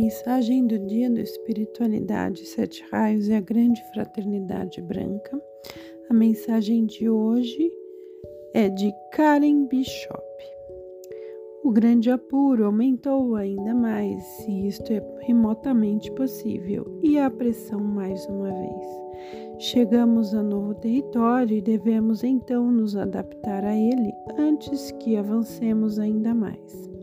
mensagem 0.00 0.64
do 0.64 0.78
dia 0.78 1.10
do 1.10 1.18
Espiritualidade 1.18 2.46
Sete 2.46 2.84
Raios 2.88 3.26
e 3.26 3.34
a 3.34 3.40
Grande 3.40 3.82
Fraternidade 3.92 4.80
Branca. 4.80 5.42
A 6.08 6.14
mensagem 6.14 6.86
de 6.86 7.10
hoje 7.10 7.68
é 8.54 8.68
de 8.68 8.92
Karen 9.12 9.66
Bishop. 9.66 10.22
O 11.64 11.72
grande 11.72 12.12
apuro 12.12 12.66
aumentou 12.66 13.34
ainda 13.34 13.74
mais, 13.74 14.22
se 14.22 14.68
isto 14.68 14.92
é 14.92 15.02
remotamente 15.22 16.12
possível, 16.12 16.86
e 17.02 17.18
a 17.18 17.28
pressão 17.28 17.80
mais 17.80 18.24
uma 18.26 18.52
vez. 18.52 18.86
Chegamos 19.58 20.32
a 20.32 20.44
novo 20.44 20.76
território 20.76 21.56
e 21.56 21.60
devemos 21.60 22.22
então 22.22 22.70
nos 22.70 22.94
adaptar 22.94 23.64
a 23.64 23.74
ele 23.74 24.12
antes 24.38 24.92
que 24.92 25.16
avancemos 25.16 25.98
ainda 25.98 26.32
mais. 26.32 26.97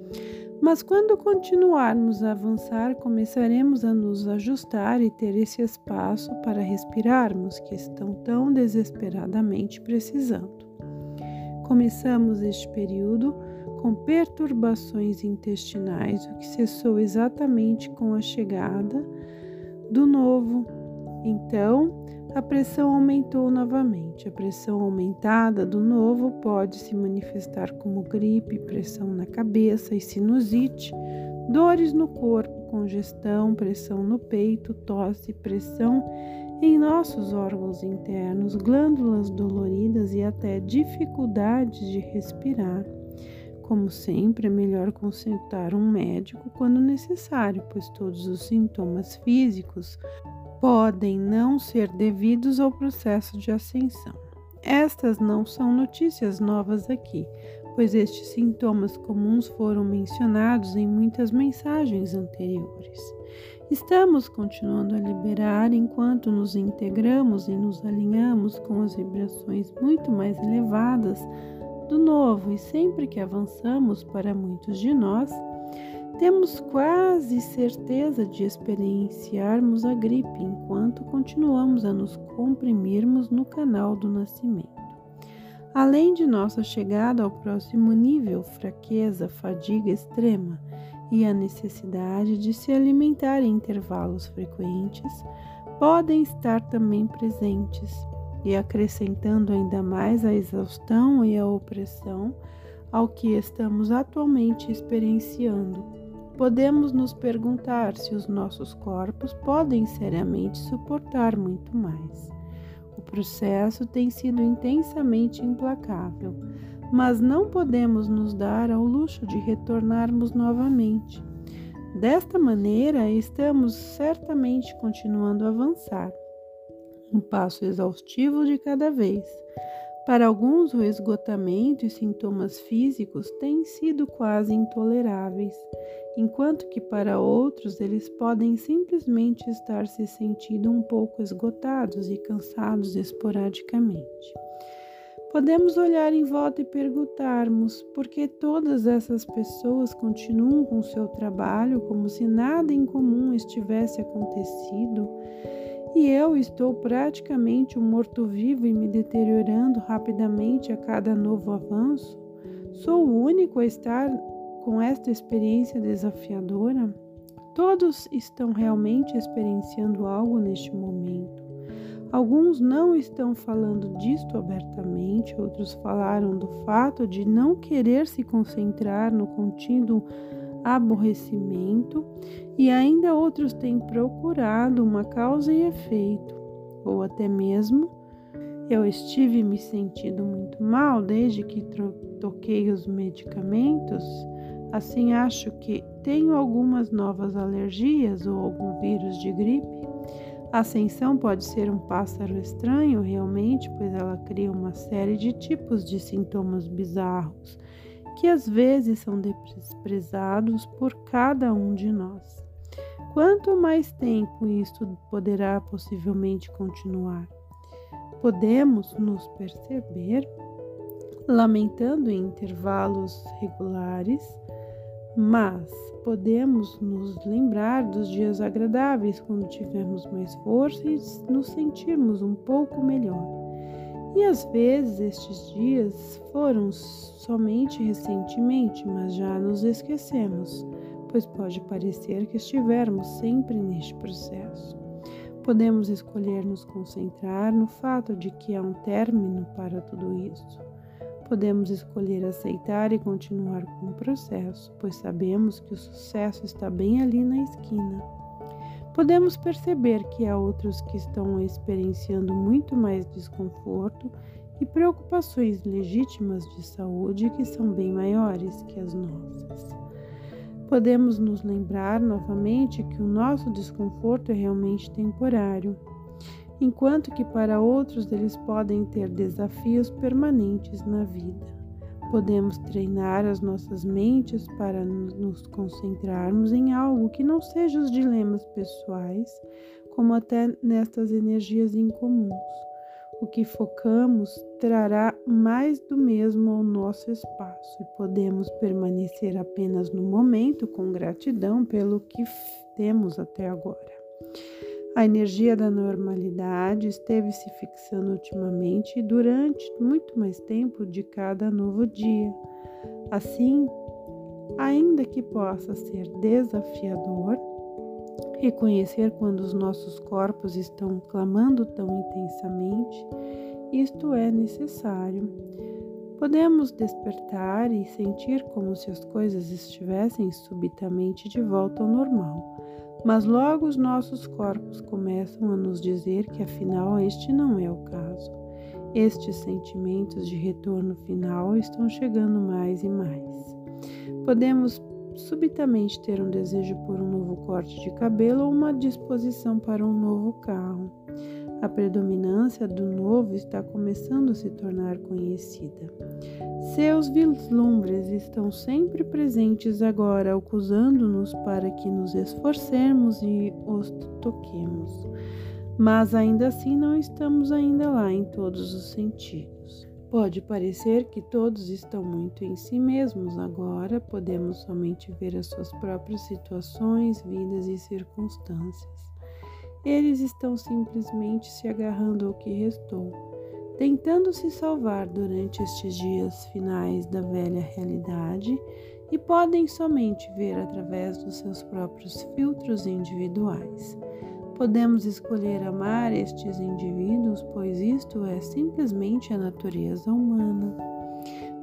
Mas 0.62 0.82
quando 0.82 1.18
continuarmos 1.18 2.24
a 2.24 2.32
avançar, 2.32 2.96
começaremos 2.96 3.84
a 3.84 3.94
nos 3.94 4.28
ajustar 4.28 5.02
e 5.02 5.12
ter 5.12 5.36
esse 5.36 5.62
espaço 5.62 6.34
para 6.42 6.62
respirarmos 6.62 7.60
que 7.60 7.76
estão 7.76 8.14
tão 8.24 8.52
desesperadamente 8.52 9.82
precisando. 9.82 10.66
Começamos 11.68 12.42
este 12.42 12.68
período 12.70 13.36
com 13.82 13.94
perturbações 13.94 15.24
intestinais, 15.24 16.26
o 16.28 16.36
que 16.36 16.48
cessou 16.48 17.00
exatamente 17.00 17.90
com 17.92 18.14
a 18.14 18.22
chegada 18.22 19.06
do 19.92 20.08
novo. 20.08 20.66
Então, 21.24 22.06
a 22.36 22.42
pressão 22.42 22.94
aumentou 22.94 23.50
novamente. 23.50 24.28
A 24.28 24.32
pressão 24.32 24.82
aumentada 24.82 25.66
do 25.66 25.80
novo 25.80 26.32
pode 26.42 26.76
se 26.76 26.94
manifestar 26.94 27.72
como 27.76 28.04
gripe, 28.04 28.60
pressão 28.60 29.08
na 29.08 29.26
cabeça 29.26 29.96
e 29.96 30.02
sinusite, 30.02 30.92
dores 31.50 31.94
no 31.94 32.10
corpo, 32.10 32.70
congestão, 32.70 33.56
pressão 33.56 34.04
no 34.04 34.20
peito, 34.20 34.74
tosse, 34.74 35.32
pressão 35.32 36.04
em 36.62 36.78
nossos 36.78 37.32
órgãos 37.32 37.82
internos, 37.84 38.58
glândulas 38.58 39.30
doloridas 39.30 40.14
e 40.14 40.22
até 40.22 40.60
dificuldades 40.60 41.80
de 41.90 42.00
respirar. 42.00 42.86
Como 43.62 43.90
sempre, 43.90 44.48
é 44.48 44.50
melhor 44.50 44.92
consultar 44.92 45.74
um 45.74 45.90
médico 45.90 46.50
quando 46.58 46.82
necessário, 46.82 47.64
pois 47.72 47.88
todos 47.92 48.28
os 48.28 48.44
sintomas 48.44 49.16
físicos 49.18 49.98
podem 50.66 51.20
não 51.20 51.60
ser 51.60 51.88
devidos 51.90 52.60
ao 52.60 52.72
processo 52.72 53.38
de 53.38 53.52
ascensão. 53.52 54.16
Estas 54.64 55.20
não 55.20 55.46
são 55.46 55.72
notícias 55.72 56.40
novas 56.40 56.90
aqui, 56.90 57.24
pois 57.76 57.94
estes 57.94 58.30
sintomas 58.30 58.98
comuns 58.98 59.48
foram 59.50 59.84
mencionados 59.84 60.76
em 60.76 60.88
muitas 60.88 61.30
mensagens 61.30 62.16
anteriores. 62.16 63.00
Estamos 63.70 64.28
continuando 64.28 64.96
a 64.96 65.00
liberar 65.00 65.72
enquanto 65.72 66.32
nos 66.32 66.56
integramos 66.56 67.48
e 67.48 67.56
nos 67.56 67.86
alinhamos 67.86 68.58
com 68.58 68.82
as 68.82 68.96
vibrações 68.96 69.72
muito 69.80 70.12
mais 70.12 70.36
elevadas 70.40 71.20
do 71.90 72.00
novo, 72.00 72.52
e 72.52 72.58
sempre 72.58 73.06
que 73.06 73.20
avançamos 73.20 74.04
para 74.04 74.34
muitos 74.34 74.80
de 74.80 74.96
nós, 74.96 75.30
temos 76.18 76.60
quase 76.60 77.42
certeza 77.42 78.26
de 78.26 78.44
experienciarmos 78.44 79.84
a 79.84 79.94
gripe 79.94 80.42
enquanto 80.42 81.04
continuamos 81.04 81.84
a 81.84 81.94
nos 81.94 82.16
comprimirmos 82.36 83.30
no 83.30 83.44
canal 83.44 83.96
do 83.96 84.10
nascimento. 84.10 84.70
Além 85.74 86.14
de 86.14 86.26
nossa 86.26 86.64
chegada 86.64 87.24
ao 87.24 87.30
próximo 87.30 87.92
nível, 87.92 88.44
fraqueza, 88.44 89.28
fadiga 89.28 89.92
extrema 89.92 90.60
e 91.12 91.26
a 91.26 91.34
necessidade 91.34 92.38
de 92.38 92.54
se 92.54 92.72
alimentar 92.72 93.42
em 93.42 93.52
intervalos 93.52 94.28
frequentes 94.28 95.12
podem 95.78 96.24
estar 96.24 96.62
também 96.62 97.06
presentes 97.06 97.94
e 98.46 98.56
acrescentando 98.56 99.52
ainda 99.52 99.84
mais 99.84 100.24
a 100.24 100.34
exaustão 100.34 101.26
e 101.26 101.38
a 101.38 101.46
opressão 101.46 102.34
ao 102.90 103.10
que 103.10 103.36
estamos 103.36 103.92
atualmente 103.92 104.72
experienciando 104.72 106.05
podemos 106.38 106.92
nos 106.92 107.14
perguntar 107.14 107.98
se 107.98 108.14
os 108.14 108.28
nossos 108.28 108.74
corpos 108.74 109.34
podem 109.34 109.86
seriamente 109.86 110.58
suportar 110.58 111.36
muito 111.38 111.76
mais. 111.76 112.30
O 112.98 113.02
processo 113.02 113.86
tem 113.86 114.10
sido 114.10 114.42
intensamente 114.42 115.44
implacável, 115.44 116.36
mas 116.92 117.20
não 117.20 117.50
podemos 117.50 118.08
nos 118.08 118.34
dar 118.34 118.70
ao 118.72 118.84
luxo 118.84 119.26
de 119.26 119.38
retornarmos 119.40 120.34
novamente. 120.34 121.24
Desta 122.00 122.38
maneira, 122.38 123.10
estamos 123.10 123.74
certamente 123.74 124.76
continuando 124.80 125.46
a 125.46 125.50
avançar, 125.50 126.12
um 127.14 127.22
passo 127.22 127.64
exaustivo 127.64 128.46
de 128.46 128.58
cada 128.58 128.92
vez 128.92 129.24
para 130.06 130.28
alguns, 130.28 130.74
o 130.74 130.84
esgotamento 130.84 131.86
e 131.86 131.90
sintomas 131.90 132.60
físicos 132.60 133.30
têm 133.40 133.66
sido 133.66 134.06
quase 134.06 134.54
intoleráveis, 134.54 135.56
enquanto 136.16 136.70
que 136.70 136.80
para 136.80 137.20
outros 137.20 137.82
eles 137.82 138.08
podem 138.10 138.56
simplesmente 138.56 139.50
estar 139.50 139.88
se 139.88 140.06
sentindo 140.06 140.70
um 140.70 140.84
pouco 140.84 141.24
esgotados 141.24 142.10
e 142.12 142.18
cansados 142.18 142.96
esporadicamente. 142.96 144.34
Podemos 145.32 145.76
olhar 145.76 146.14
em 146.14 146.24
volta 146.24 146.62
e 146.62 146.66
perguntarmos 146.66 147.82
por 147.94 148.08
que 148.08 148.28
todas 148.28 148.88
essas 148.88 149.26
pessoas 149.26 149.94
continuam 149.94 150.64
com 150.64 150.82
seu 150.82 151.08
trabalho 151.10 151.82
como 151.82 152.08
se 152.08 152.26
nada 152.26 152.72
em 152.72 152.86
comum 152.86 153.34
estivesse 153.34 154.00
acontecido 154.00 155.10
e 155.96 156.10
eu 156.10 156.36
estou 156.36 156.74
praticamente 156.74 157.80
um 157.80 157.82
morto-vivo 157.82 158.68
e 158.68 158.74
me 158.74 158.86
deteriorando 158.86 159.80
rapidamente 159.80 160.74
a 160.74 160.78
cada 160.78 161.16
novo 161.16 161.52
avanço? 161.52 162.20
Sou 162.74 163.08
o 163.08 163.24
único 163.24 163.60
a 163.60 163.66
estar 163.66 164.10
com 164.66 164.82
esta 164.82 165.10
experiência 165.10 165.80
desafiadora? 165.80 166.94
Todos 167.54 168.10
estão 168.12 168.52
realmente 168.52 169.16
experienciando 169.18 170.06
algo 170.06 170.38
neste 170.38 170.76
momento. 170.76 171.42
Alguns 172.12 172.60
não 172.60 172.94
estão 172.94 173.34
falando 173.34 173.98
disto 173.98 174.38
abertamente, 174.38 175.34
outros 175.40 175.76
falaram 175.76 176.38
do 176.38 176.48
fato 176.66 177.08
de 177.08 177.26
não 177.26 177.56
querer 177.56 178.06
se 178.06 178.22
concentrar 178.22 179.14
no 179.14 179.28
contínuo 179.28 180.04
aborrecimento, 180.66 182.04
e 182.58 182.72
ainda 182.72 183.14
outros 183.14 183.54
têm 183.54 183.80
procurado 183.80 184.84
uma 184.84 185.04
causa 185.04 185.54
e 185.54 185.68
efeito, 185.68 186.36
ou 186.84 187.04
até 187.04 187.28
mesmo 187.28 187.92
eu 188.68 188.84
estive 188.84 189.44
me 189.44 189.60
sentindo 189.60 190.24
muito 190.24 190.62
mal 190.64 191.04
desde 191.04 191.44
que 191.44 191.62
toquei 192.20 192.72
os 192.72 192.88
medicamentos, 192.88 194.04
assim 194.72 195.14
acho 195.14 195.52
que 195.60 195.84
tenho 196.02 196.36
algumas 196.36 196.90
novas 196.90 197.38
alergias 197.38 198.26
ou 198.26 198.36
algum 198.36 198.80
vírus 198.82 199.20
de 199.20 199.32
gripe. 199.32 199.88
A 200.52 200.60
ascensão 200.60 201.16
pode 201.16 201.46
ser 201.46 201.70
um 201.70 201.78
pássaro 201.78 202.40
estranho 202.40 203.02
realmente, 203.02 203.70
pois 203.78 203.94
ela 203.94 204.18
cria 204.26 204.52
uma 204.52 204.74
série 204.74 205.16
de 205.16 205.32
tipos 205.34 205.86
de 205.86 206.00
sintomas 206.00 206.68
bizarros 206.68 207.60
que 208.16 208.28
às 208.28 208.48
vezes 208.48 209.00
são 209.00 209.20
desprezados 209.20 210.66
por 210.66 210.94
cada 211.06 211.54
um 211.54 211.74
de 211.74 211.92
nós. 211.92 212.44
Quanto 213.14 213.56
mais 213.56 213.92
tempo 213.94 214.46
isto 214.46 214.98
poderá 215.10 215.62
possivelmente 215.62 216.52
continuar? 216.52 217.28
Podemos 218.22 218.94
nos 218.98 219.26
perceber 219.38 220.28
lamentando 221.28 222.10
em 222.12 222.26
intervalos 222.26 223.24
regulares, 223.40 224.22
mas 225.16 225.72
podemos 226.04 226.80
nos 226.82 227.26
lembrar 227.26 227.84
dos 227.84 228.10
dias 228.10 228.42
agradáveis 228.42 229.20
quando 229.22 229.48
tivermos 229.48 230.06
mais 230.12 230.36
força 230.36 230.88
e 230.88 231.00
nos 231.30 231.48
sentirmos 231.48 232.22
um 232.22 232.36
pouco 232.36 232.84
melhor. 232.84 233.45
E 234.16 234.24
às 234.24 234.46
vezes 234.46 235.00
estes 235.02 235.54
dias 235.54 236.22
foram 236.32 236.72
somente 236.72 237.84
recentemente, 237.84 238.88
mas 238.88 239.14
já 239.14 239.38
nos 239.38 239.66
esquecemos, 239.66 240.66
pois 241.10 241.26
pode 241.26 241.60
parecer 241.62 242.26
que 242.28 242.38
estivermos 242.38 243.06
sempre 243.20 243.58
neste 243.58 243.94
processo. 243.96 244.78
Podemos 245.44 245.90
escolher 245.90 246.46
nos 246.46 246.64
concentrar 246.64 247.54
no 247.54 247.68
fato 247.68 248.16
de 248.16 248.32
que 248.32 248.56
há 248.56 248.62
um 248.62 248.74
término 248.74 249.46
para 249.54 249.82
tudo 249.82 250.18
isso. 250.18 250.60
Podemos 251.28 251.70
escolher 251.70 252.24
aceitar 252.24 252.94
e 252.94 253.00
continuar 253.00 253.66
com 253.66 253.88
o 253.88 253.94
processo, 253.96 254.72
pois 254.80 254.96
sabemos 254.96 255.60
que 255.60 255.74
o 255.74 255.78
sucesso 255.78 256.46
está 256.46 256.70
bem 256.70 257.02
ali 257.02 257.22
na 257.22 257.44
esquina 257.44 258.25
podemos 258.96 259.36
perceber 259.36 260.02
que 260.06 260.26
há 260.26 260.38
outros 260.38 260.80
que 260.84 260.96
estão 260.96 261.42
experienciando 261.42 262.34
muito 262.34 262.74
mais 262.78 263.06
desconforto 263.08 264.10
e 264.62 264.66
preocupações 264.66 265.62
legítimas 265.66 266.46
de 266.56 266.66
saúde 266.66 267.30
que 267.32 267.44
são 267.44 267.74
bem 267.74 267.92
maiores 267.92 268.64
que 268.64 268.80
as 268.80 268.94
nossas. 268.94 269.76
podemos 270.70 271.20
nos 271.20 271.44
lembrar 271.44 272.00
novamente 272.00 272.82
que 272.84 273.02
o 273.02 273.06
nosso 273.06 273.52
desconforto 273.52 274.32
é 274.32 274.36
realmente 274.36 274.90
temporário, 274.90 275.76
enquanto 276.60 277.12
que 277.12 277.26
para 277.26 277.60
outros 277.60 278.10
eles 278.12 278.38
podem 278.38 278.86
ter 278.86 279.10
desafios 279.10 279.92
permanentes 279.92 280.84
na 280.86 281.04
vida. 281.04 281.55
Podemos 282.12 282.58
treinar 282.60 283.26
as 283.26 283.42
nossas 283.42 283.84
mentes 283.84 284.48
para 284.58 284.86
nos 284.86 285.42
concentrarmos 285.48 286.54
em 286.54 286.74
algo 286.74 287.10
que 287.10 287.24
não 287.24 287.42
seja 287.42 287.80
os 287.80 287.92
dilemas 287.92 288.46
pessoais, 288.48 289.30
como 289.96 290.14
até 290.14 290.56
nestas 290.62 291.12
energias 291.12 291.76
incomuns. 291.76 292.34
O 293.22 293.28
que 293.28 293.46
focamos 293.46 294.30
trará 294.60 295.16
mais 295.26 295.80
do 295.80 295.98
mesmo 295.98 296.52
ao 296.52 296.64
nosso 296.64 297.10
espaço 297.12 297.82
e 297.82 297.98
podemos 297.98 298.50
permanecer 298.60 299.38
apenas 299.38 299.90
no 299.92 300.04
momento 300.04 300.68
com 300.68 300.92
gratidão 300.92 301.66
pelo 301.66 302.02
que 302.02 302.24
temos 302.76 303.18
até 303.18 303.48
agora. 303.48 303.92
A 304.96 305.04
energia 305.04 305.58
da 305.58 305.70
normalidade 305.70 306.88
esteve 306.88 307.30
se 307.30 307.50
fixando 307.60 308.12
ultimamente 308.12 308.98
e 308.98 309.04
durante 309.04 309.70
muito 309.78 310.18
mais 310.18 310.40
tempo 310.40 310.86
de 310.86 311.04
cada 311.04 311.52
novo 311.52 311.86
dia. 311.86 312.34
Assim, 313.12 313.68
ainda 314.58 315.04
que 315.04 315.22
possa 315.22 315.76
ser 315.76 316.08
desafiador, 316.22 317.38
reconhecer 318.40 319.12
quando 319.20 319.42
os 319.42 319.54
nossos 319.54 320.00
corpos 320.00 320.56
estão 320.56 321.02
clamando 321.10 321.66
tão 321.66 321.90
intensamente, 322.00 323.06
isto 323.74 324.14
é 324.14 324.32
necessário. 324.32 325.30
Podemos 326.18 326.72
despertar 326.72 327.70
e 327.70 327.84
sentir 327.84 328.42
como 328.54 328.74
se 328.78 328.90
as 328.90 329.04
coisas 329.04 329.52
estivessem 329.52 330.32
subitamente 330.32 331.28
de 331.28 331.42
volta 331.42 331.84
ao 331.84 331.90
normal 331.90 332.56
mas 333.06 333.24
logo 333.24 333.68
os 333.68 333.78
nossos 333.78 334.26
corpos 334.26 334.82
começam 334.82 335.52
a 335.52 335.56
nos 335.56 335.80
dizer 335.80 336.26
que 336.26 336.42
afinal 336.42 337.00
este 337.00 337.32
não 337.32 337.60
é 337.60 337.70
o 337.70 337.78
caso. 337.84 338.32
Estes 338.96 339.36
sentimentos 339.36 340.28
de 340.28 340.36
retorno 340.36 340.96
final 340.96 341.56
estão 341.56 341.88
chegando 341.88 342.40
mais 342.40 342.84
e 342.84 342.90
mais. 342.90 343.56
Podemos 344.26 344.82
subitamente 345.16 346.02
ter 346.02 346.20
um 346.20 346.32
desejo 346.32 346.76
por 346.88 347.00
um 347.00 347.12
novo 347.12 347.36
corte 347.46 347.80
de 347.82 347.92
cabelo 347.92 348.46
ou 348.46 348.52
uma 348.52 348.74
disposição 348.74 349.60
para 349.60 349.86
um 349.86 349.94
novo 349.94 350.34
carro. 350.42 350.92
A 351.62 351.70
predominância 351.70 352.68
do 352.68 352.86
novo 352.86 353.36
está 353.36 353.62
começando 353.62 354.32
a 354.32 354.36
se 354.36 354.50
tornar 354.50 354.98
conhecida. 354.98 355.94
Seus 356.74 357.08
vislumbres 357.10 358.10
estão 358.10 358.52
sempre 358.52 359.04
presentes 359.04 359.84
agora, 359.84 360.36
acusando-nos 360.36 361.32
para 361.46 361.70
que 361.70 361.88
nos 361.88 362.16
esforcemos 362.16 363.22
e 363.22 363.54
os 363.68 363.92
toquemos. 364.20 365.08
Mas 365.78 366.16
ainda 366.16 366.48
assim 366.48 366.76
não 366.76 366.98
estamos 366.98 367.52
ainda 367.52 367.92
lá 367.92 368.12
em 368.12 368.26
todos 368.26 368.74
os 368.74 368.92
sentidos. 368.92 369.88
Pode 370.10 370.42
parecer 370.42 371.06
que 371.06 371.22
todos 371.22 371.70
estão 371.70 372.04
muito 372.04 372.44
em 372.44 372.56
si 372.56 372.80
mesmos 372.80 373.38
agora, 373.38 374.02
podemos 374.02 374.58
somente 374.64 375.12
ver 375.20 375.38
as 375.38 375.48
suas 375.48 375.72
próprias 375.74 376.22
situações, 376.22 377.22
vidas 377.22 377.68
e 377.68 377.78
circunstâncias. 377.78 379.14
Eles 379.86 380.20
estão 380.20 380.58
simplesmente 380.58 381.52
se 381.52 381.68
agarrando 381.68 382.26
ao 382.26 382.34
que 382.34 382.52
restou, 382.52 383.35
tentando 383.78 384.32
se 384.32 384.50
salvar 384.50 385.08
durante 385.08 385.62
estes 385.62 385.96
dias 385.96 386.46
finais 386.48 387.06
da 387.08 387.22
velha 387.22 387.62
realidade 387.76 388.58
e 389.12 389.18
podem 389.18 389.68
somente 389.68 390.32
ver 390.36 390.56
através 390.56 391.24
dos 391.24 391.38
seus 391.38 391.62
próprios 391.64 392.24
filtros 392.36 392.88
individuais. 392.88 393.98
Podemos 394.56 395.06
escolher 395.06 395.62
amar 395.64 396.14
estes 396.14 396.60
indivíduos, 396.60 397.44
pois 397.54 397.80
isto 397.80 398.26
é 398.26 398.40
simplesmente 398.40 399.34
a 399.34 399.38
natureza 399.38 400.12
humana. 400.12 400.76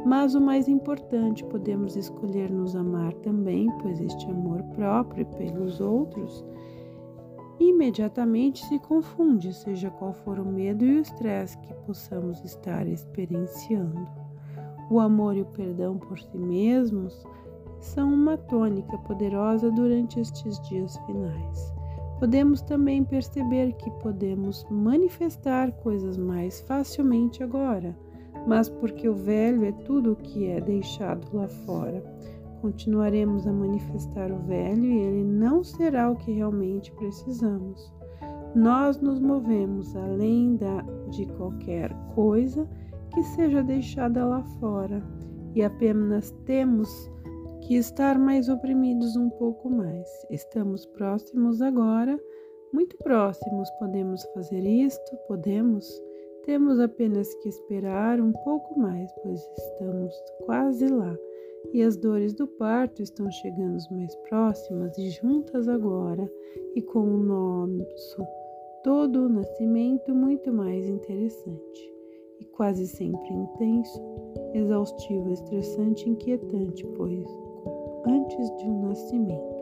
Mas 0.05 0.35
o 0.35 0.41
mais 0.41 0.69
importante, 0.69 1.44
podemos 1.44 1.97
escolher 1.97 2.50
nos 2.50 2.76
amar 2.76 3.14
também, 3.14 3.67
pois 3.81 4.00
este 4.00 4.26
amor 4.31 4.62
próprio 4.75 5.25
pelos 5.26 5.81
outros 5.81 6.44
imediatamente 7.58 8.64
se 8.66 8.78
confunde, 8.78 9.52
seja 9.52 9.90
qual 9.90 10.12
for 10.12 10.38
o 10.38 10.44
medo 10.44 10.84
e 10.84 10.96
o 10.96 11.00
estresse 11.00 11.58
que 11.58 11.75
possamos 11.87 12.43
estar 12.44 12.87
experienciando. 12.87 14.06
O 14.90 15.00
amor 15.00 15.37
e 15.37 15.43
o 15.43 15.46
perdão 15.46 15.99
por 15.99 16.19
si 16.19 16.37
mesmos 16.37 17.25
são 17.81 18.12
uma 18.12 18.37
tônica 18.37 18.96
poderosa 18.99 19.70
durante 19.70 20.20
estes 20.20 20.60
dias 20.69 20.96
finais. 21.06 21.72
Podemos 22.19 22.62
também 22.62 23.02
perceber 23.02 23.72
que 23.72 23.90
podemos 23.90 24.64
manifestar 24.70 25.72
coisas 25.72 26.16
mais 26.16 26.60
facilmente 26.60 27.43
agora, 27.43 27.96
mas 28.46 28.69
porque 28.69 29.08
o 29.08 29.14
velho 29.14 29.64
é 29.64 29.72
tudo 29.72 30.12
o 30.12 30.16
que 30.16 30.46
é 30.46 30.60
deixado 30.60 31.26
lá 31.32 31.49
fora 31.49 32.02
continuaremos 32.62 33.44
a 33.47 33.53
manifestar 33.53 34.31
o 34.31 34.38
velho 34.47 34.85
e 34.85 34.99
ele 35.00 35.25
não 35.25 35.64
será 35.64 36.09
o 36.09 36.17
que 36.17 36.31
realmente 36.31 36.93
precisamos. 36.93 37.93
Nós 38.55 39.00
nos 39.00 39.19
movemos 39.19 39.94
além 39.97 40.56
da, 40.56 40.82
de 41.11 41.26
qualquer 41.32 41.93
coisa 42.14 42.67
que 43.12 43.23
seja 43.25 43.62
deixada 43.62 44.25
lá 44.25 44.43
fora 44.61 45.03
e 45.55 45.62
apenas 45.62 46.31
temos 46.47 46.88
que 47.62 47.75
estar 47.75 48.19
mais 48.19 48.49
oprimidos 48.49 49.17
um 49.17 49.29
pouco 49.31 49.69
mais. 49.69 50.09
Estamos 50.31 50.87
próximos 50.87 51.61
agora, 51.61 52.19
muito 52.73 52.97
próximos. 52.99 53.69
Podemos 53.79 54.25
fazer 54.35 54.64
isto, 54.64 55.17
podemos. 55.26 55.87
Temos 56.44 56.79
apenas 56.79 57.32
que 57.37 57.49
esperar 57.49 58.20
um 58.20 58.32
pouco 58.32 58.79
mais, 58.79 59.11
pois 59.23 59.41
estamos 59.59 60.14
quase 60.44 60.87
lá 60.87 61.17
e 61.73 61.82
as 61.82 61.97
dores 61.97 62.32
do 62.35 62.47
parto 62.47 63.03
estão 63.03 63.31
chegando 63.31 63.79
mais 63.91 64.14
próximas 64.29 64.97
e 64.99 65.11
juntas 65.11 65.69
agora, 65.69 66.31
e 66.75 66.82
com 66.82 67.00
o 67.00 67.17
nosso 67.17 68.26
todo 68.82 69.26
o 69.26 69.29
nascimento 69.29 70.14
muito 70.14 70.53
mais 70.53 70.88
interessante, 70.88 71.94
e 72.41 72.44
quase 72.47 72.87
sempre 72.87 73.32
intenso, 73.32 74.00
exaustivo, 74.55 75.31
estressante, 75.31 76.09
inquietante, 76.09 76.85
pois 76.97 77.26
antes 78.07 78.57
de 78.57 78.64
um 78.69 78.88
nascimento. 78.88 79.52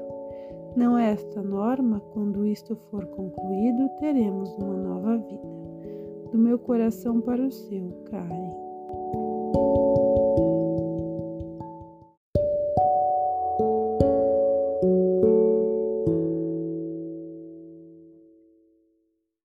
Não 0.77 0.97
é 0.97 1.13
esta 1.13 1.43
norma, 1.43 2.01
quando 2.13 2.47
isto 2.47 2.77
for 2.91 3.05
concluído, 3.07 3.89
teremos 3.99 4.51
uma 4.57 4.77
nova 4.77 5.17
vida. 5.19 5.61
Do 6.31 6.39
meu 6.39 6.59
coração 6.59 7.21
para 7.21 7.45
o 7.45 7.51
seu, 7.51 7.91
Karen. 8.05 8.70